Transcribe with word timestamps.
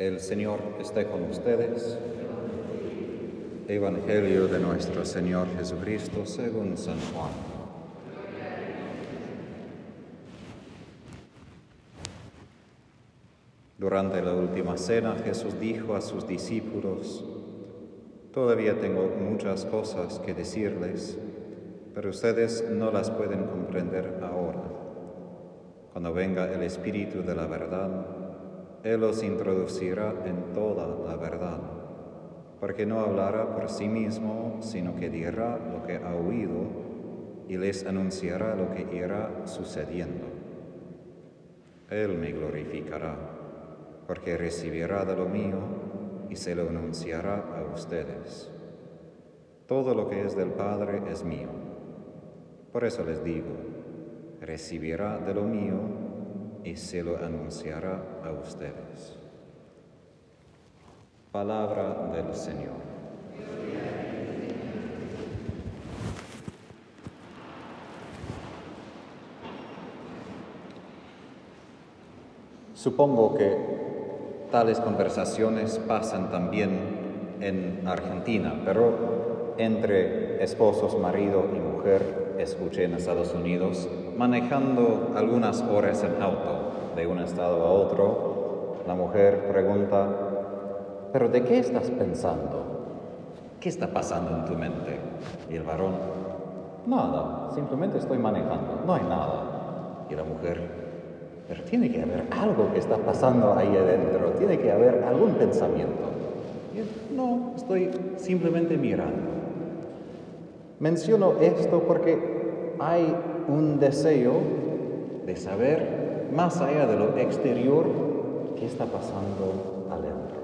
El 0.00 0.18
Señor 0.18 0.60
esté 0.80 1.04
con 1.04 1.24
ustedes. 1.24 1.98
Evangelio 3.68 4.48
de 4.48 4.58
nuestro 4.58 5.04
Señor 5.04 5.46
Jesucristo 5.58 6.24
según 6.24 6.78
San 6.78 6.96
Juan. 7.12 7.32
Durante 13.76 14.22
la 14.22 14.32
última 14.32 14.78
cena 14.78 15.16
Jesús 15.22 15.60
dijo 15.60 15.94
a 15.94 16.00
sus 16.00 16.26
discípulos, 16.26 17.22
Todavía 18.32 18.80
tengo 18.80 19.06
muchas 19.20 19.66
cosas 19.66 20.18
que 20.20 20.32
decirles, 20.32 21.18
pero 21.94 22.08
ustedes 22.08 22.64
no 22.70 22.90
las 22.90 23.10
pueden 23.10 23.44
comprender 23.44 24.18
ahora. 24.22 24.62
Cuando 25.92 26.14
venga 26.14 26.50
el 26.50 26.62
Espíritu 26.62 27.22
de 27.22 27.34
la 27.34 27.46
verdad, 27.46 28.19
Él 28.82 29.00
los 29.00 29.22
introducirá 29.22 30.14
en 30.24 30.54
toda 30.54 30.86
la 31.06 31.16
verdad, 31.16 31.60
porque 32.60 32.86
no 32.86 33.00
hablará 33.00 33.54
por 33.54 33.68
sí 33.68 33.88
mismo, 33.88 34.56
sino 34.60 34.96
que 34.96 35.10
dirá 35.10 35.58
lo 35.58 35.82
que 35.86 35.96
ha 35.96 36.14
oído 36.14 36.90
y 37.46 37.58
les 37.58 37.84
anunciará 37.84 38.54
lo 38.54 38.70
que 38.72 38.96
irá 38.96 39.42
sucediendo. 39.44 40.24
Él 41.90 42.16
me 42.16 42.32
glorificará, 42.32 43.16
porque 44.06 44.38
recibirá 44.38 45.04
de 45.04 45.16
lo 45.16 45.28
mío 45.28 45.58
y 46.30 46.36
se 46.36 46.54
lo 46.54 46.68
anunciará 46.68 47.36
a 47.58 47.74
ustedes. 47.74 48.50
Todo 49.66 49.94
lo 49.94 50.08
que 50.08 50.24
es 50.24 50.34
del 50.34 50.52
Padre 50.52 51.02
es 51.10 51.22
mío. 51.22 51.48
Por 52.72 52.84
eso 52.84 53.04
les 53.04 53.22
digo, 53.22 53.52
recibirá 54.40 55.18
de 55.18 55.34
lo 55.34 55.42
mío 55.42 55.99
y 56.64 56.76
se 56.76 57.02
lo 57.02 57.16
anunciará 57.16 58.02
a 58.24 58.30
ustedes. 58.32 59.16
Palabra 61.32 62.10
del 62.12 62.34
Señor. 62.34 62.90
Supongo 72.74 73.34
que 73.34 73.56
tales 74.50 74.80
conversaciones 74.80 75.78
pasan 75.78 76.30
también 76.30 77.36
en 77.40 77.86
Argentina, 77.86 78.62
pero 78.64 79.54
entre 79.58 80.42
esposos, 80.42 80.98
marido 80.98 81.44
y 81.54 81.58
mujer, 81.58 82.19
escuché 82.42 82.84
en 82.84 82.94
Estados 82.94 83.34
Unidos, 83.34 83.88
manejando 84.16 85.12
algunas 85.14 85.62
horas 85.62 86.02
en 86.04 86.22
auto 86.22 86.94
de 86.96 87.06
un 87.06 87.18
estado 87.18 87.64
a 87.64 87.70
otro, 87.70 88.76
la 88.86 88.94
mujer 88.94 89.46
pregunta, 89.50 90.08
¿pero 91.12 91.28
de 91.28 91.42
qué 91.44 91.58
estás 91.58 91.90
pensando? 91.90 92.70
¿Qué 93.60 93.68
está 93.68 93.88
pasando 93.88 94.36
en 94.36 94.44
tu 94.46 94.54
mente? 94.54 94.98
Y 95.50 95.56
el 95.56 95.62
varón, 95.62 95.94
nada, 96.86 97.50
simplemente 97.54 97.98
estoy 97.98 98.18
manejando, 98.18 98.82
no 98.86 98.94
hay 98.94 99.02
nada. 99.02 100.06
Y 100.08 100.14
la 100.14 100.24
mujer, 100.24 100.60
pero 101.46 101.62
tiene 101.64 101.90
que 101.90 102.02
haber 102.02 102.26
algo 102.30 102.72
que 102.72 102.78
está 102.78 102.96
pasando 102.96 103.54
ahí 103.54 103.76
adentro, 103.76 104.30
tiene 104.38 104.58
que 104.58 104.72
haber 104.72 105.04
algún 105.04 105.34
pensamiento. 105.34 106.08
Y 106.74 107.14
no, 107.14 107.52
estoy 107.54 107.90
simplemente 108.16 108.76
mirando. 108.76 109.39
Menciono 110.80 111.34
esto 111.42 111.82
porque 111.86 112.18
hay 112.78 113.14
un 113.48 113.78
deseo 113.78 114.32
de 115.26 115.36
saber 115.36 116.30
más 116.34 116.58
allá 116.62 116.86
de 116.86 116.96
lo 116.96 117.18
exterior 117.18 117.84
qué 118.56 118.64
está 118.64 118.86
pasando 118.86 119.88
adentro. 119.90 120.40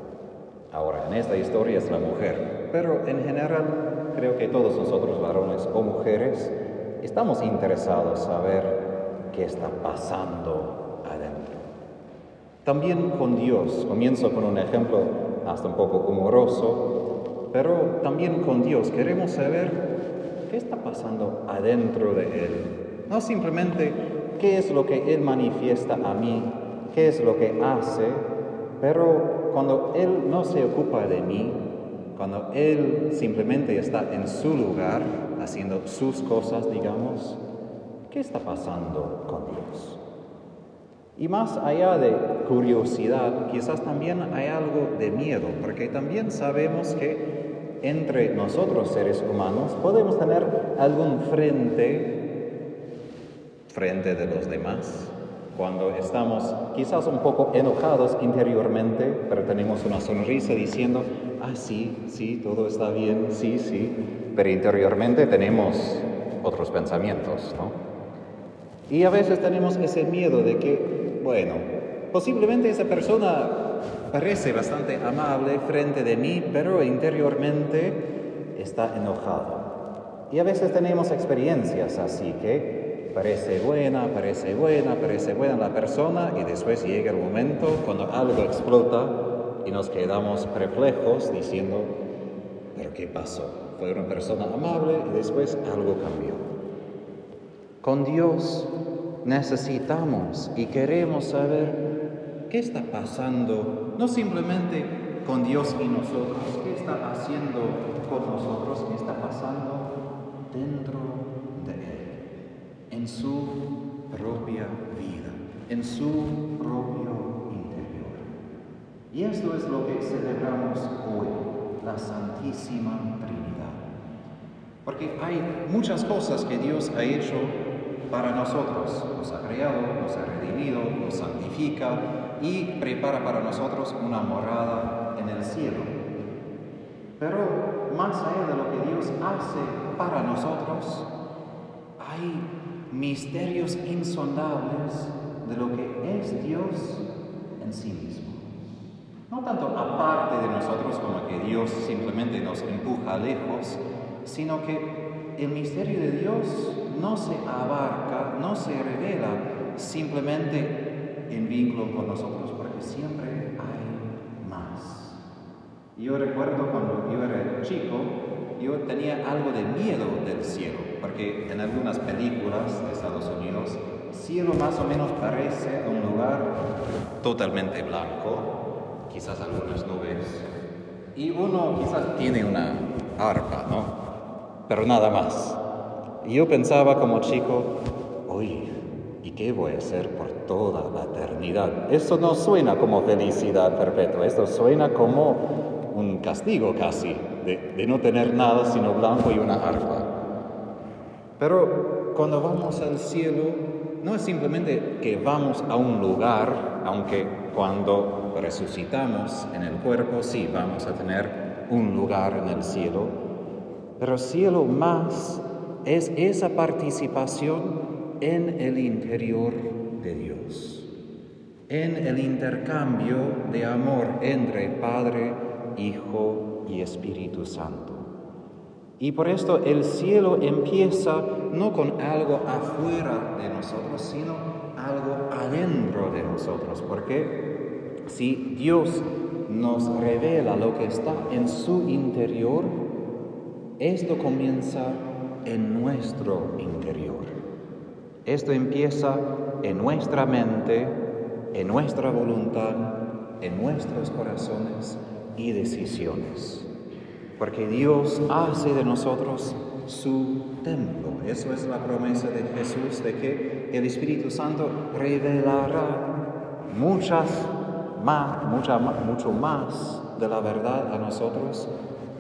Ahora, 0.73 1.07
en 1.09 1.15
esta 1.15 1.39
historia 1.39 1.79
es 1.79 1.91
la 1.91 1.99
mujer, 1.99 2.69
pero 2.71 3.07
en 3.07 3.25
general 3.25 4.13
creo 4.15 4.37
que 4.37 4.49
todos 4.49 4.77
nosotros, 4.77 5.23
varones 5.23 5.67
o 5.73 5.81
mujeres, 5.81 6.53
estamos 7.03 7.43
interesados 7.43 8.21
en 8.21 8.27
saber 8.27 8.63
qué 9.33 9.45
está 9.45 9.71
pasando 9.83 11.03
adentro. 11.11 11.55
También 12.63 13.09
con 13.13 13.37
Dios, 13.37 13.87
comienzo 13.89 14.31
con 14.33 14.45
un 14.45 14.59
ejemplo 14.59 14.99
hasta 15.47 15.67
un 15.67 15.77
poco 15.77 15.97
humoroso, 15.97 17.49
pero 17.55 18.01
también 18.03 18.43
con 18.43 18.63
Dios 18.63 18.91
queremos 18.91 19.31
saber 19.31 19.96
qué 20.51 20.57
está 20.57 20.77
pasando 20.77 21.47
adentro 21.49 22.15
de 22.15 22.23
Él. 22.23 22.51
No 23.09 23.21
simplemente 23.21 23.93
qué 24.39 24.59
es 24.59 24.71
lo 24.71 24.87
que 24.87 25.15
Él 25.15 25.21
manifiesta 25.21 25.95
a 25.95 26.15
mí, 26.15 26.43
qué 26.95 27.09
es 27.09 27.23
lo 27.23 27.37
que 27.37 27.61
hace, 27.63 28.07
pero 28.81 29.51
cuando 29.53 29.93
Él 29.97 30.31
no 30.31 30.45
se 30.45 30.65
ocupa 30.65 31.07
de 31.07 31.21
mí, 31.21 31.53
cuando 32.17 32.51
Él 32.55 33.11
simplemente 33.13 33.79
está 33.79 34.13
en 34.13 34.27
su 34.29 34.57
lugar, 34.57 35.03
haciendo 35.41 35.87
sus 35.87 36.23
cosas, 36.23 36.71
digamos, 36.71 37.39
¿qué 38.11 38.21
está 38.21 38.39
pasando 38.39 39.25
con 39.29 39.55
Dios? 39.55 39.99
Y 41.19 41.29
más 41.29 41.57
allá 41.57 41.97
de 41.97 42.13
curiosidad, 42.47 43.51
quizás 43.51 43.83
también 43.83 44.23
hay 44.35 44.49
algo 44.49 44.99
de 44.99 45.11
miedo, 45.11 45.49
porque 45.63 45.89
también 45.89 46.31
sabemos 46.31 46.95
que 46.95 47.46
entre 47.83 48.35
nosotros 48.35 48.91
seres 48.91 49.23
humanos 49.29 49.73
podemos 49.83 50.19
tener 50.19 50.45
algún 50.79 51.21
frente, 51.31 52.75
frente 53.69 54.15
de 54.15 54.27
los 54.27 54.49
demás, 54.49 55.09
cuando 55.57 55.91
estamos 55.91 56.55
quizás 56.75 57.07
un 57.07 57.19
poco 57.21 57.53
enojados 57.55 58.17
interiormente, 58.21 59.13
pero 59.29 59.43
tenemos 59.43 59.85
una 59.87 60.01
sonrisa 60.01 60.53
diciendo, 60.53 61.03
ah, 61.43 61.55
sí, 61.55 61.97
sí, 62.09 62.41
todo 62.43 62.67
está 62.67 62.91
bien, 62.91 63.29
sí, 63.31 63.59
sí, 63.59 63.91
pero 64.35 64.51
interiormente 64.51 65.27
tenemos 65.27 65.99
otros 66.43 66.71
pensamientos, 66.71 67.55
¿no? 67.57 67.87
Y 68.95 69.03
a 69.05 69.11
veces 69.11 69.41
tenemos 69.41 69.77
ese 69.77 70.05
miedo 70.05 70.43
de 70.43 70.59
que, 70.59 71.21
bueno, 71.25 71.55
posiblemente 72.13 72.71
esa 72.71 72.85
persona 72.85 73.76
parece 74.13 74.53
bastante 74.53 74.97
amable 74.97 75.59
frente 75.67 76.03
de 76.03 76.17
mí, 76.17 76.43
pero 76.53 76.83
interiormente 76.83 78.55
está 78.59 78.97
enojado. 78.97 80.29
Y 80.33 80.39
a 80.39 80.43
veces 80.43 80.73
tenemos 80.73 81.11
experiencias 81.11 81.99
así 81.99 82.35
que 82.43 83.13
parece 83.15 83.61
buena, 83.61 84.09
parece 84.09 84.55
buena, 84.55 84.95
parece 84.97 85.35
buena 85.35 85.57
la 85.57 85.71
persona 85.71 86.33
y 86.39 86.45
después 86.45 86.85
llega 86.85 87.13
el 87.13 87.17
momento 87.17 87.67
cuando 87.85 88.13
algo 88.13 88.43
explota 88.43 89.09
y 89.65 89.71
nos 89.71 89.89
quedamos 89.89 90.47
perplejos 90.47 91.33
diciendo, 91.33 91.83
pero 92.77 92.93
¿qué 92.93 93.07
pasó? 93.07 93.51
Fue 93.79 93.93
una 93.93 94.07
persona 94.07 94.45
amable 94.53 94.99
y 95.11 95.17
después 95.17 95.57
algo 95.73 95.97
cambió. 96.03 96.35
Con 97.81 98.05
Dios 98.05 98.69
necesitamos 99.25 100.51
y 100.57 100.67
queremos 100.67 101.27
saber 101.27 101.86
qué 102.57 102.61
está 102.61 102.81
pasando, 102.81 103.95
no 103.99 104.09
simplemente 104.09 104.83
con 105.27 105.45
Dios 105.45 105.77
y 105.79 105.87
nosotros, 105.89 106.59
qué 106.65 106.73
está 106.73 107.13
haciendo 107.13 107.61
con 108.09 108.27
nosotros, 108.35 108.83
qué 108.89 108.95
está 108.95 109.21
pasando 109.21 110.49
dentro 110.55 110.99
de 111.67 111.75
Él, 111.75 112.93
en 112.93 113.07
su 113.07 114.09
propia 114.11 114.67
vida, 114.99 115.29
en 115.69 115.85
su 115.85 116.57
propio 116.59 117.53
interior. 117.53 118.17
Y 119.13 119.25
esto 119.25 119.55
es 119.55 119.69
lo 119.69 119.87
que 119.87 120.01
celebramos 120.01 120.79
hoy, 121.07 121.29
la 121.85 121.99
Santísima 121.99 123.19
Trinidad. 123.19 123.77
Porque 124.83 125.19
hay 125.23 125.43
muchas 125.71 126.07
cosas 126.07 126.47
que 126.47 126.57
Dios 126.57 126.91
ha 126.97 127.05
hecho 127.05 127.35
para 128.11 128.35
nosotros. 128.35 129.05
Nos 129.15 129.31
ha 129.31 129.47
creado, 129.47 129.83
nos 130.01 130.17
ha 130.17 130.25
redimido, 130.25 130.81
nos 131.05 131.17
santifica 131.17 132.16
y 132.43 132.65
prepara 132.81 133.25
para 133.25 133.41
nosotros 133.41 133.95
una 134.05 134.21
morada 134.21 135.17
en 135.19 135.29
el 135.29 135.45
cielo. 135.45 135.83
Pero 137.19 137.93
más 137.97 138.17
allá 138.17 138.47
de 138.47 138.57
lo 138.57 138.71
que 138.71 138.91
Dios 138.91 139.07
hace 139.23 139.97
para 139.97 140.23
nosotros, 140.23 141.07
hay 141.99 142.35
misterios 142.93 143.77
insondables 143.87 145.09
de 145.49 145.57
lo 145.57 145.75
que 145.75 146.21
es 146.21 146.45
Dios 146.45 147.01
en 147.65 147.73
sí 147.73 147.93
mismo. 147.93 148.35
No 149.31 149.43
tanto 149.43 149.67
aparte 149.77 150.47
de 150.47 150.53
nosotros 150.53 150.99
como 150.99 151.27
que 151.27 151.41
Dios 151.41 151.71
simplemente 151.71 152.41
nos 152.41 152.63
empuja 152.63 153.19
lejos, 153.19 153.79
sino 154.25 154.65
que 154.65 155.35
el 155.39 155.49
misterio 155.49 156.01
de 156.01 156.11
Dios 156.13 156.47
no 157.01 157.17
se 157.17 157.35
abarca, 157.47 158.37
no 158.41 158.55
se 158.55 158.71
revela 158.83 159.29
simplemente 159.77 160.86
en 161.31 161.49
vínculo 161.49 161.95
con 161.95 162.07
nosotros, 162.09 162.53
porque 162.57 162.81
siempre 162.81 163.57
hay 163.59 164.49
más. 164.49 165.15
Yo 165.99 166.19
recuerdo 166.19 166.71
cuando 166.71 167.09
yo 167.11 167.25
era 167.25 167.63
chico, 167.63 167.97
yo 168.61 168.75
tenía 168.81 169.29
algo 169.31 169.53
de 169.53 169.65
miedo 169.65 170.05
del 170.25 170.45
cielo, 170.45 170.79
porque 171.01 171.51
en 171.51 171.61
algunas 171.61 171.99
películas 171.99 172.83
de 172.85 172.93
Estados 172.93 173.31
Unidos, 173.39 173.79
cielo 174.13 174.55
más 174.55 174.79
o 174.79 174.85
menos 174.85 175.11
parece 175.21 175.85
un 175.89 176.01
lugar 176.01 176.55
totalmente 177.23 177.83
blanco, 177.83 179.07
quizás 179.13 179.41
algunas 179.41 179.87
nubes, 179.87 180.45
y 181.17 181.31
uno 181.31 181.79
quizás 181.79 182.17
tiene 182.19 182.45
una 182.45 182.75
arpa, 183.19 183.67
¿no? 183.71 183.85
Pero 184.69 184.85
nada 184.85 185.11
más. 185.11 185.57
Y 186.27 186.35
yo 186.35 186.49
pensaba 186.49 186.99
como 186.99 187.21
chico, 187.21 187.81
oye, 188.29 188.76
¿y 189.27 189.33
qué 189.33 189.51
voy 189.51 189.73
a 189.73 189.79
hacer 189.79 190.11
por 190.11 190.29
toda 190.47 190.89
la 190.95 191.03
eternidad? 191.03 191.93
Esto 191.93 192.17
no 192.17 192.37
suena 192.37 192.77
como 192.77 193.03
felicidad 193.03 193.77
perpetua, 193.77 194.25
esto 194.25 194.47
suena 194.47 194.91
como 194.91 195.35
un 195.97 196.19
castigo 196.19 196.77
casi, 196.79 197.17
de, 197.45 197.75
de 197.77 197.87
no 197.89 197.99
tener 197.99 198.33
nada 198.35 198.67
sino 198.67 198.95
blanco 198.95 199.33
y 199.33 199.39
una 199.41 199.55
arpa. 199.55 200.05
Pero 201.41 202.13
cuando 202.17 202.41
vamos 202.41 202.81
al 202.81 203.01
cielo, 203.01 203.47
no 204.05 204.15
es 204.15 204.23
simplemente 204.23 204.99
que 205.03 205.17
vamos 205.17 205.65
a 205.69 205.75
un 205.75 206.01
lugar, 206.01 206.83
aunque 206.85 207.27
cuando 207.53 208.37
resucitamos 208.41 209.49
en 209.53 209.65
el 209.65 209.73
cuerpo 209.79 210.23
sí 210.23 210.49
vamos 210.55 210.87
a 210.87 210.93
tener 210.93 211.67
un 211.71 211.97
lugar 211.97 212.45
en 212.45 212.49
el 212.49 212.63
cielo, 212.63 213.09
pero 213.99 214.19
cielo 214.19 214.65
más 214.65 215.43
es 215.85 216.13
esa 216.17 216.51
participación 216.51 217.96
en 218.21 218.61
el 218.61 218.79
interior 218.79 219.53
de 220.03 220.15
Dios, 220.15 220.89
en 221.69 221.97
el 221.97 222.19
intercambio 222.19 223.17
de 223.53 223.65
amor 223.65 224.07
entre 224.23 224.69
Padre, 224.69 225.33
Hijo 225.77 226.65
y 226.69 226.81
Espíritu 226.81 227.45
Santo. 227.45 227.95
Y 228.99 229.13
por 229.13 229.29
esto 229.29 229.63
el 229.65 229.85
cielo 229.85 230.41
empieza 230.41 231.23
no 231.53 231.73
con 231.73 232.01
algo 232.01 232.41
afuera 232.47 233.37
de 233.39 233.49
nosotros, 233.51 234.01
sino 234.01 234.35
algo 234.77 235.29
adentro 235.31 236.11
de 236.11 236.23
nosotros. 236.23 236.83
Porque 236.89 238.05
si 238.07 238.55
Dios 238.59 239.03
nos 239.51 239.87
revela 240.01 240.57
lo 240.57 240.79
que 240.79 240.87
está 240.87 241.13
en 241.31 241.49
su 241.49 241.89
interior, 241.89 242.65
esto 243.79 244.17
comienza 244.17 244.93
en 245.45 245.81
nuestro 245.81 246.55
interior. 246.59 247.36
Esto 248.27 248.53
empieza 248.53 249.17
en 249.63 249.79
nuestra 249.79 250.27
mente, 250.27 250.87
en 251.55 251.67
nuestra 251.67 252.11
voluntad, 252.11 252.75
en 253.41 253.63
nuestros 253.63 254.11
corazones 254.11 254.99
y 255.37 255.53
decisiones 255.53 256.67
porque 257.39 257.67
Dios 257.67 258.21
hace 258.31 258.73
de 258.73 258.85
nosotros 258.85 259.55
su 259.87 260.43
templo. 260.65 261.21
Eso 261.27 261.53
es 261.53 261.67
la 261.67 261.79
promesa 261.79 262.29
de 262.29 262.43
Jesús, 262.57 263.03
de 263.03 263.15
que 263.15 263.71
el 263.73 263.85
Espíritu 263.85 264.31
Santo 264.31 264.69
revelará 264.97 266.69
muchas 266.77 267.29
más, 268.03 268.45
mucho 268.45 269.33
más 269.33 270.03
de 270.19 270.29
la 270.29 270.41
verdad 270.41 270.95
a 270.95 270.99
nosotros 270.99 271.69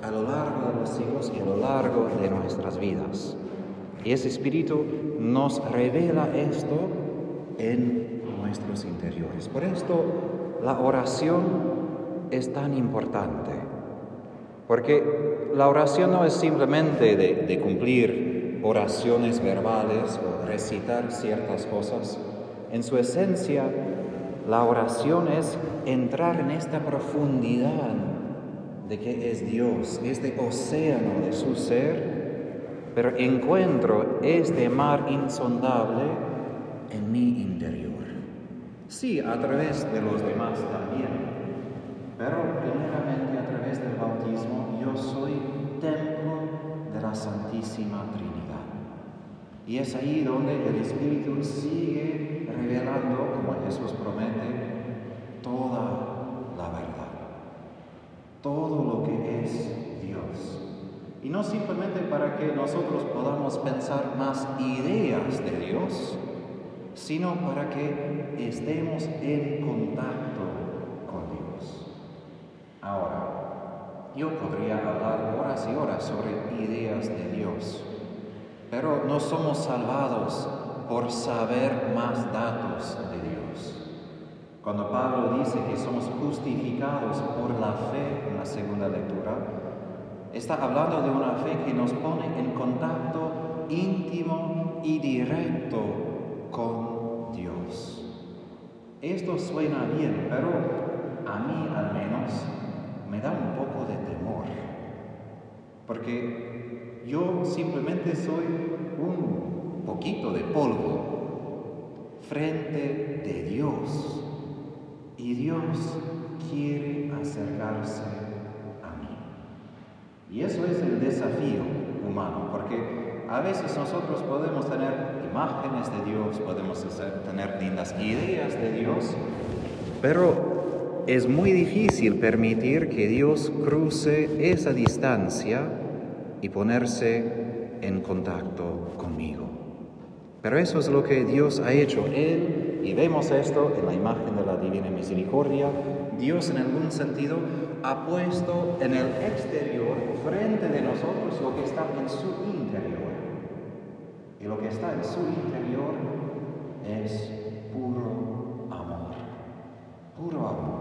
a 0.03 0.11
lo 0.11 0.23
largo 0.23 0.73
de 0.73 0.81
los 0.81 0.91
siglos 0.91 1.33
y 1.35 1.41
a 1.41 1.45
lo 1.45 1.57
largo 1.57 2.09
de 2.21 2.29
nuestras 2.29 2.79
vidas. 2.79 3.37
Y 4.07 4.13
ese 4.13 4.29
Espíritu 4.29 4.85
nos 5.19 5.61
revela 5.73 6.29
esto 6.37 6.79
en 7.59 8.23
nuestros 8.41 8.85
interiores. 8.85 9.49
Por 9.49 9.65
esto 9.65 10.61
la 10.63 10.79
oración 10.79 11.43
es 12.31 12.53
tan 12.53 12.79
importante. 12.79 13.51
Porque 14.69 15.03
la 15.57 15.69
oración 15.69 16.13
no 16.13 16.25
es 16.25 16.35
simplemente 16.35 17.17
de, 17.17 17.59
cumplir 17.59 18.61
oraciones 18.63 19.43
verbales 19.43 20.21
o 20.23 20.47
recitar 20.47 21.11
ciertas 21.11 21.67
cosas. 21.67 22.17
En 22.71 22.85
su 22.85 22.99
esencia, 22.99 23.65
la 24.49 24.63
oración 24.63 25.27
es 25.37 25.59
entrar 25.85 26.39
en 26.39 26.53
esta 26.53 26.79
profundidad 26.79 27.97
de 28.89 29.01
que 29.01 29.33
es 29.33 29.51
Dios, 29.51 30.01
este 30.05 30.37
océano 30.39 31.27
de 31.27 31.33
su 31.33 31.57
ser, 31.57 32.16
pero 32.97 33.15
encuentro 33.19 34.21
este 34.23 34.71
mar 34.71 35.05
insondable 35.11 36.05
en 36.91 37.13
mi 37.13 37.43
interior. 37.43 37.93
Sí, 38.89 39.21
a 39.21 39.39
través 39.39 39.85
de 39.93 40.01
los 40.01 40.23
demás 40.23 40.59
también, 40.73 41.11
pero 42.17 42.39
primeramente 42.59 43.39
a 43.39 43.49
través 43.49 43.83
del 43.83 43.97
bautismo 43.97 44.81
yo 44.81 44.97
soy 44.97 45.33
templo 45.79 46.41
de 46.95 47.03
la 47.03 47.15
Santísima 47.15 48.03
Trinidad. 48.15 48.65
Y 49.67 49.77
es 49.77 49.95
ahí 49.95 50.25
donde 50.25 50.67
el 50.67 50.77
Espíritu 50.77 51.45
sigue 51.45 52.49
revelando, 52.51 53.31
como 53.35 53.63
Jesús 53.67 53.93
promete, 53.93 55.43
toda 55.43 55.83
la 56.57 56.69
verdad, 56.71 57.13
todo 58.41 58.83
lo 58.83 59.03
que 59.03 59.43
es 59.45 59.86
no 61.37 61.45
simplemente 61.45 62.01
para 62.01 62.39
que 62.39 62.47
nosotros 62.47 63.03
podamos 63.13 63.59
pensar 63.59 64.17
más 64.17 64.49
ideas 64.59 65.45
de 65.45 65.67
Dios, 65.67 66.17
sino 66.95 67.35
para 67.35 67.69
que 67.69 68.35
estemos 68.39 69.05
en 69.21 69.67
contacto 69.67 70.17
Ahora, 72.81 74.13
yo 74.15 74.31
podría 74.39 74.79
hablar 74.79 75.37
horas 75.39 75.69
y 75.71 75.75
horas 75.75 76.05
sobre 76.05 76.63
ideas 76.65 77.09
de 77.09 77.33
Dios, 77.33 77.83
pero 78.71 79.03
no 79.09 79.19
somos 79.19 79.59
salvados 79.59 80.49
por 80.89 81.11
saber 81.11 81.93
más 81.95 82.33
datos 82.33 82.97
de 83.11 83.29
Dios. 83.29 83.91
Cuando 84.63 84.89
Pablo 84.89 85.37
dice 85.39 85.59
que 85.69 85.77
somos 85.77 86.05
justificados 86.21 87.19
por 87.19 87.51
la 87.59 87.73
fe 87.91 88.29
en 88.29 88.37
la 88.37 88.47
segunda 88.47 88.89
lectura, 88.89 89.66
está 90.37 90.63
hablando 90.63 91.03
de 91.03 91.11
una 91.11 91.33
fe 91.33 91.57
que 91.65 91.73
nos 91.73 91.93
pone 91.95 92.27
en 92.39 92.53
contacto 92.53 93.67
íntimo 93.71 94.81
y 94.85 94.99
directo 94.99 95.79
con 96.51 97.33
Dios. 97.35 98.03
Esto 99.01 99.39
suena 99.39 99.85
bien, 99.97 100.27
pero 100.29 100.49
a 101.27 101.39
mí 101.39 101.69
al 101.75 101.95
menos 101.95 102.33
me 103.11 103.21
da 103.21 103.31
un 103.31 103.57
poco 103.57 103.85
de 103.87 103.97
temor, 103.97 104.45
porque 105.87 107.03
yo 107.07 107.45
simplemente 107.45 108.15
soy 108.15 108.45
un 108.99 109.83
poquito 109.87 110.33
de 110.33 110.41
polvo 110.41 111.07
frente 112.29 113.23
de 113.25 113.47
Dios 113.49 114.23
y 115.17 115.35
Dios 115.35 115.97
quiere 116.51 117.13
acercarse. 117.21 118.26
Y 120.31 120.43
eso 120.43 120.65
es 120.67 120.83
el 120.83 121.01
desafío 121.01 121.63
humano, 122.07 122.49
porque 122.51 122.77
a 123.29 123.41
veces 123.41 123.77
nosotros 123.77 124.23
podemos 124.23 124.69
tener 124.69 124.93
imágenes 125.31 125.89
de 125.91 126.11
Dios, 126.11 126.39
podemos 126.41 126.85
tener 127.25 127.57
lindas 127.61 127.95
ideas 128.01 128.55
de 128.55 128.73
Dios, 128.73 129.15
pero 130.03 131.05
es 131.07 131.29
muy 131.29 131.53
difícil 131.53 132.17
permitir 132.17 132.89
que 132.89 133.07
Dios 133.07 133.53
cruce 133.65 134.51
esa 134.51 134.73
distancia 134.73 135.63
y 136.43 136.49
ponerse 136.49 137.79
en 137.83 138.01
contacto 138.01 138.95
conmigo. 138.97 139.47
Pero 140.43 140.59
eso 140.59 140.79
es 140.81 140.89
lo 140.89 141.03
que 141.03 141.25
Dios 141.25 141.61
ha 141.61 141.73
hecho. 141.73 142.07
Él, 142.07 142.81
y 142.85 142.95
vemos 142.95 143.31
esto 143.31 143.75
en 143.79 143.87
la 143.87 143.95
imagen 143.95 144.37
de 144.37 144.47
la 144.47 144.57
Divina 144.57 144.91
Misericordia, 144.91 145.69
Dios 146.19 146.51
en 146.51 146.59
algún 146.59 146.91
sentido 146.93 147.37
ha 147.87 148.05
puesto 148.05 148.79
en 148.81 148.95
el 148.95 149.07
exterior, 149.23 149.97
frente 150.25 150.69
de 150.69 150.81
nosotros, 150.83 151.41
lo 151.41 151.55
que 151.55 151.63
está 151.63 151.87
en 151.97 152.09
su 152.09 152.27
interior. 152.45 153.15
Y 154.41 154.45
lo 154.45 154.59
que 154.59 154.67
está 154.67 154.93
en 154.93 155.05
su 155.05 155.21
interior 155.21 155.95
es 156.85 157.31
puro 157.73 158.67
amor, 158.73 159.15
puro 160.19 160.49
amor. 160.49 160.81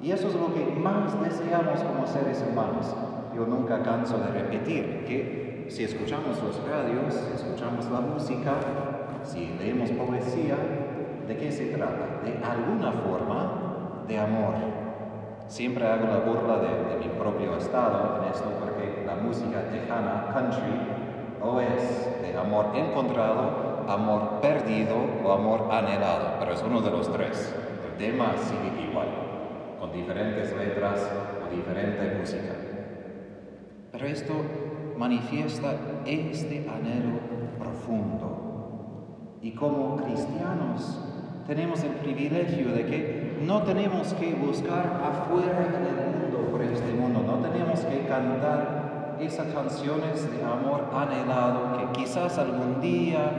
Y 0.00 0.10
eso 0.10 0.26
es 0.26 0.34
lo 0.34 0.52
que 0.52 0.64
más 0.64 1.22
deseamos 1.22 1.80
como 1.80 2.04
seres 2.04 2.44
humanos. 2.50 2.92
Yo 3.36 3.46
nunca 3.46 3.80
canso 3.84 4.18
de 4.18 4.26
repetir 4.26 5.04
que 5.06 5.66
si 5.68 5.84
escuchamos 5.84 6.42
los 6.42 6.68
radios, 6.68 7.14
escuchamos 7.32 7.88
la 7.92 8.00
música, 8.00 8.54
si 9.22 9.54
leemos 9.60 9.90
poesía, 9.92 10.56
¿de 11.28 11.36
qué 11.36 11.52
se 11.52 11.66
trata? 11.66 12.22
De 12.24 12.44
alguna 12.44 12.90
forma 12.90 14.02
de 14.08 14.18
amor. 14.18 14.85
Siempre 15.48 15.86
hago 15.86 16.06
la 16.08 16.18
burla 16.18 16.58
de, 16.58 16.98
mi 16.98 17.08
propio 17.18 17.56
estado 17.56 18.20
en 18.20 18.32
esto 18.32 18.50
porque 18.58 19.04
la 19.06 19.14
música 19.14 19.62
tejana, 19.70 20.28
country, 20.32 20.74
o 21.40 21.60
es 21.60 22.20
de 22.20 22.36
amor 22.36 22.72
encontrado, 22.74 23.84
amor 23.88 24.40
perdido 24.40 24.96
o 25.24 25.32
amor 25.32 25.68
anhelado, 25.70 26.36
pero 26.40 26.52
es 26.52 26.62
uno 26.62 26.80
de 26.80 26.90
los 26.90 27.12
tres. 27.12 27.54
El 27.86 27.96
tema 27.96 28.32
sigue 28.36 28.88
igual 28.90 29.06
con 29.78 29.92
diferentes 29.92 30.52
letras 30.56 31.08
o 31.46 31.54
diferente 31.54 32.16
música. 32.18 32.54
Pero 33.92 34.06
esto 34.06 34.34
manifiesta 34.96 35.74
este 36.04 36.68
anhelo 36.68 37.20
profundo. 37.58 39.38
Y 39.42 39.52
como 39.52 39.96
cristianos 39.96 41.00
tenemos 41.46 41.84
el 41.84 41.92
privilegio 41.92 42.72
de 42.72 42.86
que 42.86 43.25
no 43.42 43.62
tenemos 43.62 44.14
que 44.14 44.34
buscar 44.34 45.00
afuera 45.04 45.66
en 45.66 45.86
el 45.86 46.06
mundo 46.06 46.50
por 46.50 46.62
este 46.62 46.92
mundo, 46.92 47.22
no 47.26 47.46
tenemos 47.46 47.80
que 47.80 48.06
cantar 48.06 49.16
esas 49.20 49.52
canciones 49.52 50.30
de 50.30 50.44
amor 50.44 50.88
anhelado 50.94 51.78
que 51.78 52.00
quizás 52.00 52.38
algún 52.38 52.80
día, 52.80 53.32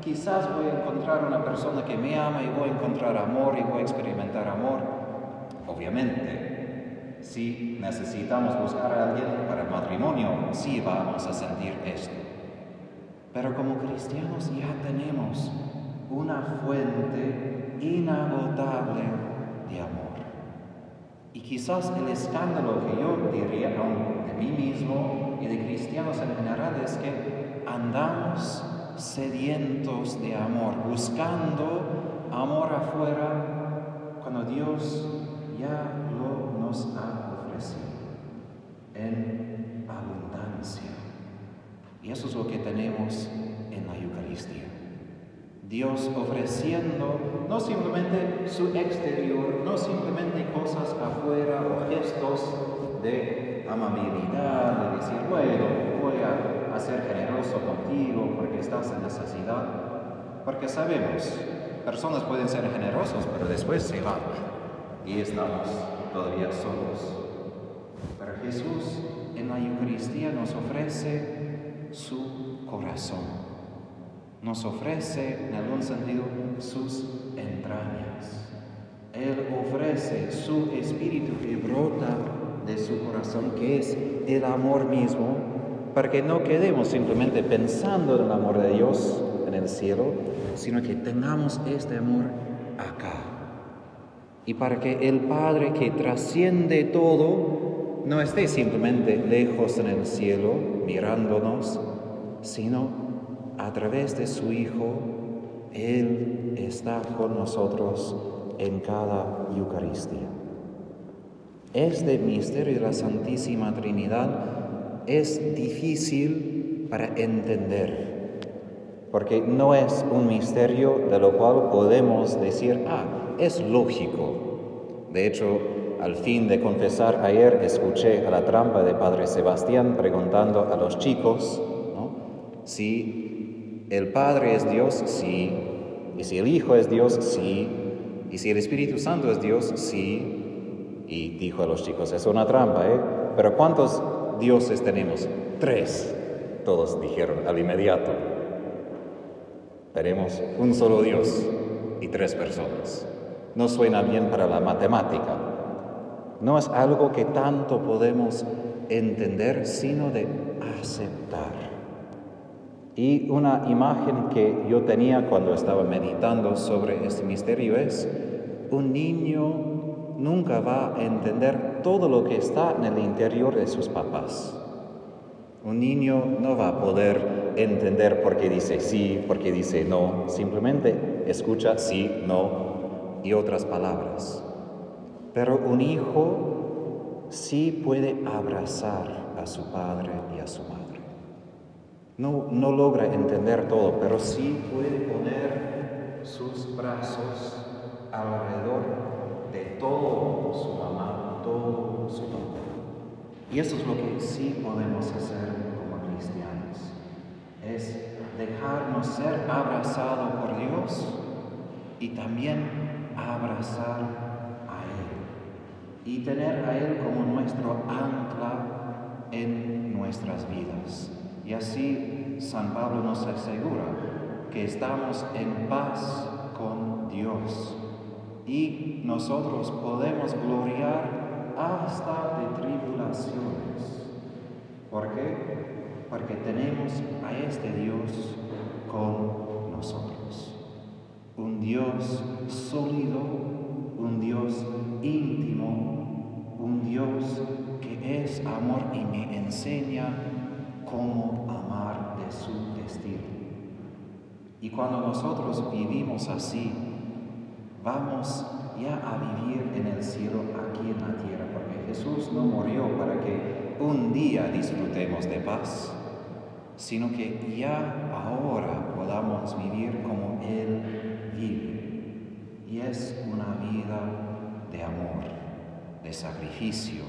quizás 0.00 0.48
voy 0.54 0.66
a 0.66 0.80
encontrar 0.80 1.24
una 1.24 1.44
persona 1.44 1.84
que 1.84 1.96
me 1.96 2.18
ama 2.18 2.42
y 2.42 2.58
voy 2.58 2.70
a 2.70 2.72
encontrar 2.72 3.16
amor 3.16 3.56
y 3.58 3.62
voy 3.62 3.78
a 3.78 3.82
experimentar 3.82 4.48
amor. 4.48 4.80
Obviamente, 5.66 7.16
si 7.20 7.78
necesitamos 7.80 8.60
buscar 8.60 8.92
a 8.92 9.10
alguien 9.10 9.46
para 9.48 9.62
el 9.62 9.70
matrimonio, 9.70 10.28
sí 10.52 10.80
vamos 10.84 11.26
a 11.26 11.32
sentir 11.32 11.74
esto. 11.84 12.14
Pero 13.32 13.54
como 13.54 13.78
cristianos 13.78 14.50
ya 14.56 14.72
tenemos 14.82 15.52
una 16.10 16.60
fuente 16.64 17.76
inagotable 17.80 19.27
de 19.70 19.80
amor. 19.80 20.18
Y 21.32 21.40
quizás 21.40 21.92
el 21.96 22.08
escándalo 22.08 22.80
que 22.86 23.00
yo 23.00 23.30
diría 23.32 23.70
de 23.70 24.34
mí 24.34 24.50
mismo 24.50 25.38
y 25.40 25.46
de 25.46 25.64
cristianos 25.64 26.18
en 26.18 26.34
general 26.36 26.80
es 26.84 26.96
que 26.96 27.62
andamos 27.66 28.64
sedientos 28.96 30.20
de 30.20 30.34
amor, 30.34 30.74
buscando 30.88 32.28
amor 32.32 32.72
afuera 32.72 34.18
cuando 34.22 34.42
Dios 34.44 35.06
ya 35.58 35.92
lo 36.18 36.58
nos 36.58 36.96
ha 36.96 37.44
ofrecido 37.46 37.88
en 38.94 39.86
abundancia. 39.88 40.90
Y 42.02 42.10
eso 42.10 42.26
es 42.28 42.34
lo 42.34 42.46
que 42.46 42.58
tenemos 42.58 43.28
en 43.70 43.86
la 43.86 43.96
Eucaristía. 43.96 44.77
Dios 45.68 46.10
ofreciendo 46.16 47.20
no 47.46 47.60
simplemente 47.60 48.48
su 48.48 48.68
exterior, 48.68 49.60
no 49.64 49.76
simplemente 49.76 50.46
cosas 50.50 50.96
afuera 50.98 51.62
o 51.62 51.90
gestos 51.90 53.02
de 53.02 53.66
amabilidad, 53.70 54.92
de 54.92 54.96
decir, 54.96 55.18
bueno, 55.28 55.64
voy 56.00 56.22
a, 56.22 56.78
ser 56.78 57.02
generoso 57.12 57.58
contigo 57.58 58.36
porque 58.36 58.60
estás 58.60 58.92
en 58.92 59.02
necesidad. 59.02 60.44
Porque 60.44 60.68
sabemos, 60.68 61.36
personas 61.84 62.22
pueden 62.22 62.48
ser 62.48 62.70
generosos, 62.70 63.26
pero 63.32 63.48
después 63.48 63.82
se 63.82 64.00
van 64.00 64.20
y 65.04 65.18
estamos 65.18 65.66
todavía 66.12 66.52
solos. 66.52 67.26
Pero 68.16 68.32
Jesús 68.44 69.02
en 69.34 69.48
la 69.48 69.58
Eucaristía 69.58 70.30
nos 70.30 70.54
ofrece 70.54 71.88
su 71.90 72.64
corazón 72.70 73.57
nos 74.42 74.64
ofrece 74.64 75.48
en 75.48 75.54
algún 75.54 75.82
sentido 75.82 76.24
sus 76.58 77.04
entrañas. 77.36 78.48
Él 79.12 79.48
ofrece 79.60 80.30
su 80.30 80.70
espíritu 80.72 81.32
que 81.40 81.56
brota 81.56 82.16
de 82.66 82.78
su 82.78 83.04
corazón, 83.04 83.52
que 83.58 83.78
es 83.78 83.96
el 84.26 84.44
amor 84.44 84.84
mismo, 84.84 85.36
para 85.94 86.10
que 86.10 86.22
no 86.22 86.44
quedemos 86.44 86.88
simplemente 86.88 87.42
pensando 87.42 88.16
en 88.16 88.26
el 88.26 88.32
amor 88.32 88.58
de 88.58 88.74
Dios 88.74 89.22
en 89.46 89.54
el 89.54 89.68
cielo, 89.68 90.12
sino 90.54 90.82
que 90.82 90.94
tengamos 90.94 91.60
este 91.66 91.96
amor 91.96 92.24
acá. 92.76 93.14
Y 94.46 94.54
para 94.54 94.80
que 94.80 95.08
el 95.08 95.20
Padre 95.20 95.72
que 95.72 95.90
trasciende 95.90 96.84
todo 96.84 98.02
no 98.06 98.20
esté 98.20 98.48
simplemente 98.48 99.16
lejos 99.16 99.78
en 99.78 99.88
el 99.88 100.06
cielo 100.06 100.54
mirándonos, 100.86 101.80
sino 102.42 103.07
a 103.58 103.72
través 103.72 104.16
de 104.16 104.26
su 104.26 104.52
Hijo, 104.52 104.94
Él 105.72 106.54
está 106.56 107.02
con 107.16 107.36
nosotros 107.36 108.16
en 108.58 108.80
cada 108.80 109.48
Eucaristía. 109.56 110.28
Este 111.74 112.18
misterio 112.18 112.74
de 112.74 112.80
la 112.80 112.92
Santísima 112.92 113.74
Trinidad 113.74 115.02
es 115.06 115.54
difícil 115.54 116.86
para 116.88 117.08
entender, 117.16 118.40
porque 119.12 119.40
no 119.42 119.74
es 119.74 120.04
un 120.10 120.28
misterio 120.28 121.06
de 121.10 121.18
lo 121.18 121.36
cual 121.36 121.70
podemos 121.70 122.40
decir, 122.40 122.84
ah, 122.88 123.34
es 123.38 123.60
lógico. 123.60 125.06
De 125.12 125.26
hecho, 125.26 125.58
al 126.00 126.16
fin 126.16 126.48
de 126.48 126.60
confesar 126.60 127.20
ayer, 127.24 127.60
escuché 127.62 128.26
a 128.26 128.30
la 128.30 128.44
trampa 128.44 128.82
de 128.82 128.94
Padre 128.94 129.26
Sebastián 129.26 129.96
preguntando 129.96 130.68
a 130.72 130.76
los 130.76 130.98
chicos 130.98 131.60
¿no? 131.94 132.10
si 132.64 133.27
el 133.90 134.08
Padre 134.08 134.54
es 134.54 134.70
Dios, 134.70 135.02
sí. 135.06 135.52
Y 136.16 136.24
si 136.24 136.38
el 136.38 136.48
Hijo 136.48 136.74
es 136.74 136.90
Dios, 136.90 137.18
sí. 137.20 137.68
Y 138.30 138.38
si 138.38 138.50
el 138.50 138.58
Espíritu 138.58 138.98
Santo 138.98 139.30
es 139.30 139.40
Dios, 139.40 139.72
sí. 139.76 141.04
Y 141.06 141.38
dijo 141.38 141.62
a 141.62 141.66
los 141.66 141.84
chicos, 141.84 142.12
es 142.12 142.26
una 142.26 142.46
trampa, 142.46 142.86
¿eh? 142.86 143.00
Pero 143.36 143.56
¿cuántos 143.56 144.02
dioses 144.38 144.82
tenemos? 144.82 145.28
Tres. 145.58 146.14
Todos 146.64 147.00
dijeron 147.00 147.46
al 147.46 147.58
inmediato. 147.58 148.12
Tenemos 149.94 150.42
un 150.58 150.74
solo 150.74 151.02
Dios 151.02 151.46
y 152.00 152.08
tres 152.08 152.34
personas. 152.34 153.06
No 153.54 153.68
suena 153.68 154.02
bien 154.02 154.26
para 154.26 154.46
la 154.46 154.60
matemática. 154.60 155.36
No 156.40 156.58
es 156.58 156.68
algo 156.68 157.10
que 157.10 157.24
tanto 157.24 157.82
podemos 157.82 158.44
entender, 158.90 159.66
sino 159.66 160.10
de 160.10 160.28
aceptar. 160.80 161.67
Y 162.98 163.30
una 163.30 163.62
imagen 163.68 164.28
que 164.28 164.66
yo 164.68 164.82
tenía 164.82 165.28
cuando 165.28 165.54
estaba 165.54 165.84
meditando 165.84 166.56
sobre 166.56 167.06
este 167.06 167.22
misterio 167.22 167.76
es, 167.76 168.08
un 168.72 168.92
niño 168.92 170.16
nunca 170.16 170.58
va 170.58 170.96
a 170.96 171.04
entender 171.04 171.80
todo 171.84 172.08
lo 172.08 172.24
que 172.24 172.36
está 172.36 172.74
en 172.76 172.86
el 172.86 172.98
interior 172.98 173.54
de 173.54 173.68
sus 173.68 173.88
papás. 173.88 174.60
Un 175.62 175.78
niño 175.78 176.24
no 176.40 176.56
va 176.56 176.70
a 176.70 176.80
poder 176.80 177.52
entender 177.54 178.20
por 178.20 178.36
qué 178.36 178.48
dice 178.48 178.80
sí, 178.80 179.22
por 179.28 179.38
qué 179.38 179.52
dice 179.52 179.84
no, 179.84 180.24
simplemente 180.26 181.22
escucha 181.28 181.78
sí, 181.78 182.10
no 182.26 183.20
y 183.22 183.32
otras 183.32 183.64
palabras. 183.64 184.44
Pero 185.32 185.56
un 185.64 185.80
hijo 185.82 187.26
sí 187.28 187.80
puede 187.84 188.16
abrazar 188.26 189.34
a 189.40 189.46
su 189.46 189.70
padre 189.70 190.10
y 190.36 190.40
a 190.40 190.48
su 190.48 190.62
madre. 190.62 190.77
No, 192.18 192.48
no 192.50 192.72
logra 192.72 193.06
entender 193.06 193.68
todo, 193.68 194.00
pero 194.00 194.18
sí 194.18 194.60
puede 194.74 195.06
poner 195.06 196.20
sus 196.24 196.76
brazos 196.76 197.64
alrededor 198.10 199.52
de 199.52 199.76
todo 199.78 200.52
su 200.52 200.74
mamá, 200.82 201.40
todo 201.44 202.08
su 202.10 202.24
papá. 202.24 202.58
Y 203.52 203.60
eso 203.60 203.76
es 203.76 203.86
lo 203.86 203.94
que 203.94 204.18
sí 204.18 204.60
podemos 204.64 205.06
hacer 205.12 205.52
como 205.78 206.02
cristianos. 206.08 206.90
Es 207.64 208.16
dejarnos 208.36 209.06
ser 209.06 209.48
abrazados 209.48 210.32
por 210.40 210.58
Dios 210.58 211.14
y 212.00 212.08
también 212.08 213.12
abrazar 213.16 214.00
a 214.68 214.82
Él. 214.82 216.04
Y 216.04 216.24
tener 216.24 216.64
a 216.64 216.76
Él 216.78 216.98
como 216.98 217.24
nuestro 217.32 217.84
ancla 217.88 219.28
en 219.30 219.96
nuestras 219.96 220.48
vidas. 220.50 221.12
Y 221.48 221.54
así 221.54 222.36
San 222.40 222.74
Pablo 222.74 223.02
nos 223.02 223.26
asegura 223.26 223.86
que 224.50 224.64
estamos 224.64 225.24
en 225.34 225.66
paz 225.66 226.28
con 226.54 227.08
Dios 227.08 227.74
y 228.46 229.00
nosotros 229.06 229.70
podemos 229.70 230.34
gloriar 230.34 231.54
hasta 231.56 232.38
de 232.38 232.62
tribulaciones. 232.62 234.10
¿Por 234.90 235.14
qué? 235.14 236.04
Porque 236.10 236.34
tenemos 236.34 236.92
a 237.24 237.32
este 237.32 237.72
Dios 237.72 238.36
con 238.92 239.70
nosotros. 239.70 240.54
Un 241.38 241.60
Dios 241.60 242.22
sólido, 242.48 243.20
un 243.96 244.20
Dios 244.20 244.66
íntimo, 245.02 246.56
un 246.58 246.84
Dios 246.84 247.40
que 247.80 248.22
es 248.22 248.44
amor 248.44 248.82
y 248.92 249.02
me 249.06 249.34
enseña 249.34 250.12
cómo 250.90 251.37
de 251.58 252.32
su 252.32 252.80
estilo. 252.84 253.38
Y 254.60 254.70
cuando 254.70 255.00
nosotros 255.00 255.70
vivimos 255.70 256.28
así, 256.28 256.72
vamos 257.84 258.46
ya 258.80 258.96
a 258.96 259.42
vivir 259.42 259.72
en 259.74 259.86
el 259.86 260.02
cielo 260.02 260.42
aquí 260.56 260.90
en 260.90 261.00
la 261.00 261.16
tierra, 261.16 261.46
porque 261.52 261.86
Jesús 261.86 262.32
no 262.32 262.42
murió 262.42 262.96
para 262.98 263.20
que 263.20 263.76
un 263.80 264.12
día 264.12 264.48
disfrutemos 264.48 265.24
de 265.28 265.40
paz, 265.40 265.92
sino 266.76 267.10
que 267.10 267.56
ya 267.56 268.10
ahora 268.12 268.94
podamos 268.94 269.56
vivir 269.62 270.02
como 270.02 270.40
Él 270.42 271.32
vive. 271.36 272.62
Y 272.68 272.80
es 272.80 273.24
una 273.32 273.56
vida 273.70 274.66
de 274.70 274.82
amor, 274.82 275.24
de 276.02 276.12
sacrificio, 276.12 277.02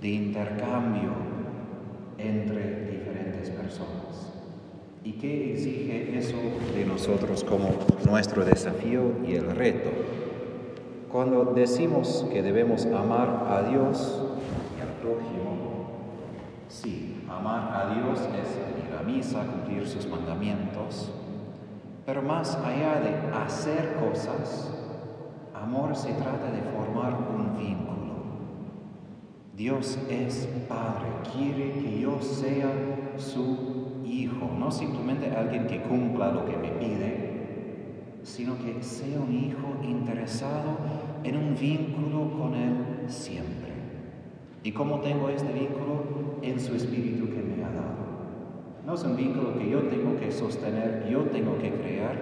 de 0.00 0.08
intercambio 0.08 1.10
entre 2.18 3.01
personas. 3.72 4.30
¿Y 5.04 5.12
qué 5.12 5.52
exige 5.52 6.18
eso 6.18 6.36
de 6.74 6.84
nosotros 6.84 7.42
como 7.42 7.70
nuestro 8.04 8.44
desafío 8.44 9.12
y 9.26 9.34
el 9.34 9.50
reto? 9.56 9.90
cuando 11.12 11.44
decimos 11.54 12.26
que 12.32 12.42
debemos 12.42 12.86
amar 12.86 13.46
a 13.46 13.68
Dios 13.68 14.18
y 14.78 14.80
al 14.80 14.88
prójimo, 14.94 15.90
sí, 16.68 17.22
amar 17.28 17.70
a 17.70 17.94
Dios 17.94 18.18
es 18.18 18.86
ir 18.86 18.96
a 18.98 19.02
misa, 19.02 19.44
cumplir 19.44 19.86
sus 19.86 20.06
mandamientos, 20.06 21.12
pero 22.06 22.22
más 22.22 22.54
allá 22.54 22.98
de 23.00 23.14
hacer 23.44 23.96
cosas, 23.96 24.72
amor 25.54 25.94
se 25.94 26.14
trata 26.14 26.50
de 26.50 26.62
formar 26.74 27.12
un 27.12 27.58
vínculo. 27.58 27.92
Dios 29.54 29.98
es 30.08 30.48
Padre, 30.66 31.08
quiere 31.30 31.72
que 31.72 32.00
yo 32.00 32.22
sea 32.22 32.70
su 33.16 34.02
hijo, 34.04 34.50
no 34.58 34.70
simplemente 34.70 35.30
alguien 35.30 35.66
que 35.66 35.82
cumpla 35.82 36.32
lo 36.32 36.44
que 36.44 36.56
me 36.56 36.68
pide, 36.70 37.32
sino 38.22 38.56
que 38.58 38.82
sea 38.82 39.20
un 39.20 39.34
hijo 39.34 39.76
interesado 39.82 40.76
en 41.24 41.36
un 41.36 41.54
vínculo 41.54 42.30
con 42.38 42.54
Él 42.54 43.08
siempre. 43.08 43.72
¿Y 44.62 44.72
cómo 44.72 45.00
tengo 45.00 45.28
este 45.28 45.52
vínculo? 45.52 46.38
En 46.42 46.58
su 46.58 46.74
espíritu 46.74 47.26
que 47.26 47.42
me 47.42 47.64
ha 47.64 47.70
dado. 47.70 48.02
No 48.86 48.94
es 48.94 49.04
un 49.04 49.16
vínculo 49.16 49.56
que 49.56 49.68
yo 49.68 49.80
tengo 49.82 50.16
que 50.18 50.30
sostener, 50.30 51.08
yo 51.08 51.22
tengo 51.24 51.56
que 51.58 51.70
crear, 51.70 52.16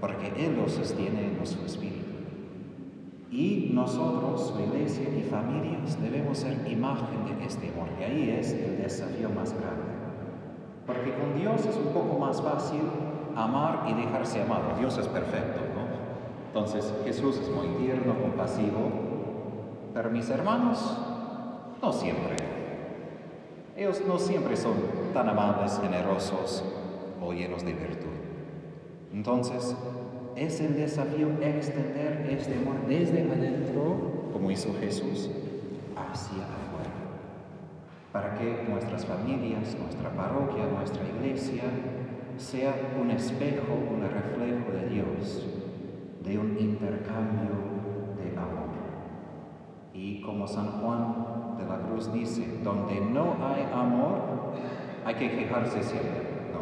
porque 0.00 0.32
Él 0.36 0.56
lo 0.56 0.68
sostiene 0.68 1.36
en 1.38 1.46
su 1.46 1.64
espíritu. 1.64 1.96
Y 3.30 3.70
nosotros, 3.74 4.52
su 4.54 4.60
iglesia 4.60 5.08
y 5.08 5.22
familias, 5.22 6.00
debemos 6.00 6.38
ser 6.38 6.56
imagen 6.70 7.24
de 7.38 7.44
este 7.44 7.68
amor. 7.70 7.88
Y 8.00 8.04
ahí 8.04 8.30
es 8.38 8.52
el 8.52 8.78
desafío 8.78 9.28
más 9.30 9.52
grande. 9.52 9.85
Porque 10.86 11.12
con 11.14 11.34
Dios 11.38 11.66
es 11.66 11.76
un 11.76 11.92
poco 11.92 12.18
más 12.18 12.40
fácil 12.40 12.82
amar 13.34 13.86
y 13.88 13.94
dejarse 13.94 14.42
amado. 14.42 14.76
Dios 14.78 14.96
es 14.98 15.08
perfecto, 15.08 15.60
¿no? 15.74 15.86
Entonces 16.48 16.92
Jesús 17.04 17.38
es 17.38 17.50
muy 17.50 17.66
tierno, 17.84 18.14
compasivo, 18.20 18.90
pero 19.92 20.10
mis 20.10 20.28
hermanos 20.30 20.96
no 21.82 21.92
siempre. 21.92 22.36
Ellos 23.76 24.00
no 24.06 24.18
siempre 24.18 24.56
son 24.56 24.74
tan 25.12 25.28
amables, 25.28 25.78
generosos 25.82 26.64
o 27.22 27.32
llenos 27.32 27.64
de 27.64 27.74
virtud. 27.74 28.06
Entonces, 29.12 29.76
es 30.34 30.60
el 30.60 30.76
desafío 30.76 31.28
extender 31.40 32.26
este 32.30 32.54
amor 32.54 32.86
desde 32.86 33.22
adentro, 33.22 34.30
como 34.32 34.50
hizo 34.50 34.68
Jesús, 34.80 35.30
hacia 35.96 36.42
afuera. 36.44 37.05
Para 38.16 38.34
que 38.34 38.64
nuestras 38.66 39.04
familias, 39.04 39.76
nuestra 39.78 40.08
parroquia, 40.08 40.64
nuestra 40.68 41.06
iglesia 41.06 41.64
sea 42.38 42.74
un 42.98 43.10
espejo, 43.10 43.74
un 43.74 44.00
reflejo 44.00 44.72
de 44.72 44.88
Dios, 44.88 45.46
de 46.24 46.38
un 46.38 46.56
intercambio 46.58 47.50
de 48.16 48.38
amor. 48.38 48.70
Y 49.92 50.22
como 50.22 50.46
San 50.46 50.80
Juan 50.80 51.58
de 51.58 51.66
la 51.66 51.76
Cruz 51.80 52.10
dice, 52.10 52.58
donde 52.64 53.02
no 53.02 53.36
hay 53.46 53.68
amor, 53.70 54.54
hay 55.04 55.14
que 55.16 55.36
quejarse 55.36 55.82
siempre. 55.82 56.22
No. 56.54 56.60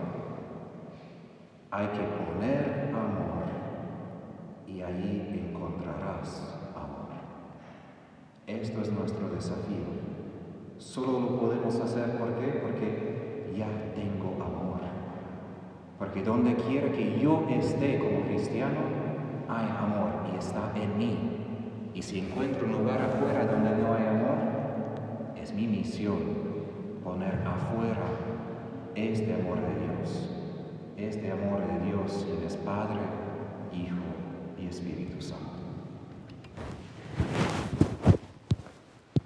Hay 1.71 1.87
que 1.87 2.03
poner 2.03 2.91
amor 2.93 3.45
y 4.67 4.83
allí 4.83 5.51
encontrarás 5.51 6.59
amor. 6.75 7.11
Esto 8.45 8.81
es 8.81 8.91
nuestro 8.91 9.29
desafío. 9.29 10.14
Solo 10.79 11.21
lo 11.21 11.41
podemos 11.41 11.79
hacer 11.81 12.19
porque 12.19 13.53
ya 13.57 13.67
tengo 13.95 14.43
amor. 14.43 14.81
Porque 15.99 16.23
donde 16.23 16.55
quiera 16.57 16.91
que 16.91 17.19
yo 17.21 17.47
esté 17.49 17.99
como 17.99 18.23
cristiano, 18.23 18.81
hay 19.49 19.67
amor 19.67 20.11
y 20.33 20.39
está 20.39 20.73
en 20.75 20.99
mí. 20.99 21.19
Y 21.95 22.03
si 22.03 22.21
encuentro 22.21 22.67
un 22.67 22.73
lugar 22.73 23.01
afuera 23.01 23.47
donde 23.47 23.71
no 23.71 23.95
hay 23.95 24.07
amor, 24.07 25.35
es 25.41 25.53
mi 25.55 25.67
misión 25.69 26.19
poner 27.05 27.35
afuera 27.47 28.07
este 28.95 29.35
amor 29.35 29.59
de 29.61 29.87
Dios. 29.87 30.31
Este 30.97 31.31
amor 31.31 31.61
de 31.67 31.87
Dios, 31.87 32.27
que 32.41 32.47
es 32.47 32.57
Padre, 32.57 33.01
Hijo 33.73 33.97
y 34.59 34.67
Espíritu 34.67 35.21
Santo. 35.21 35.44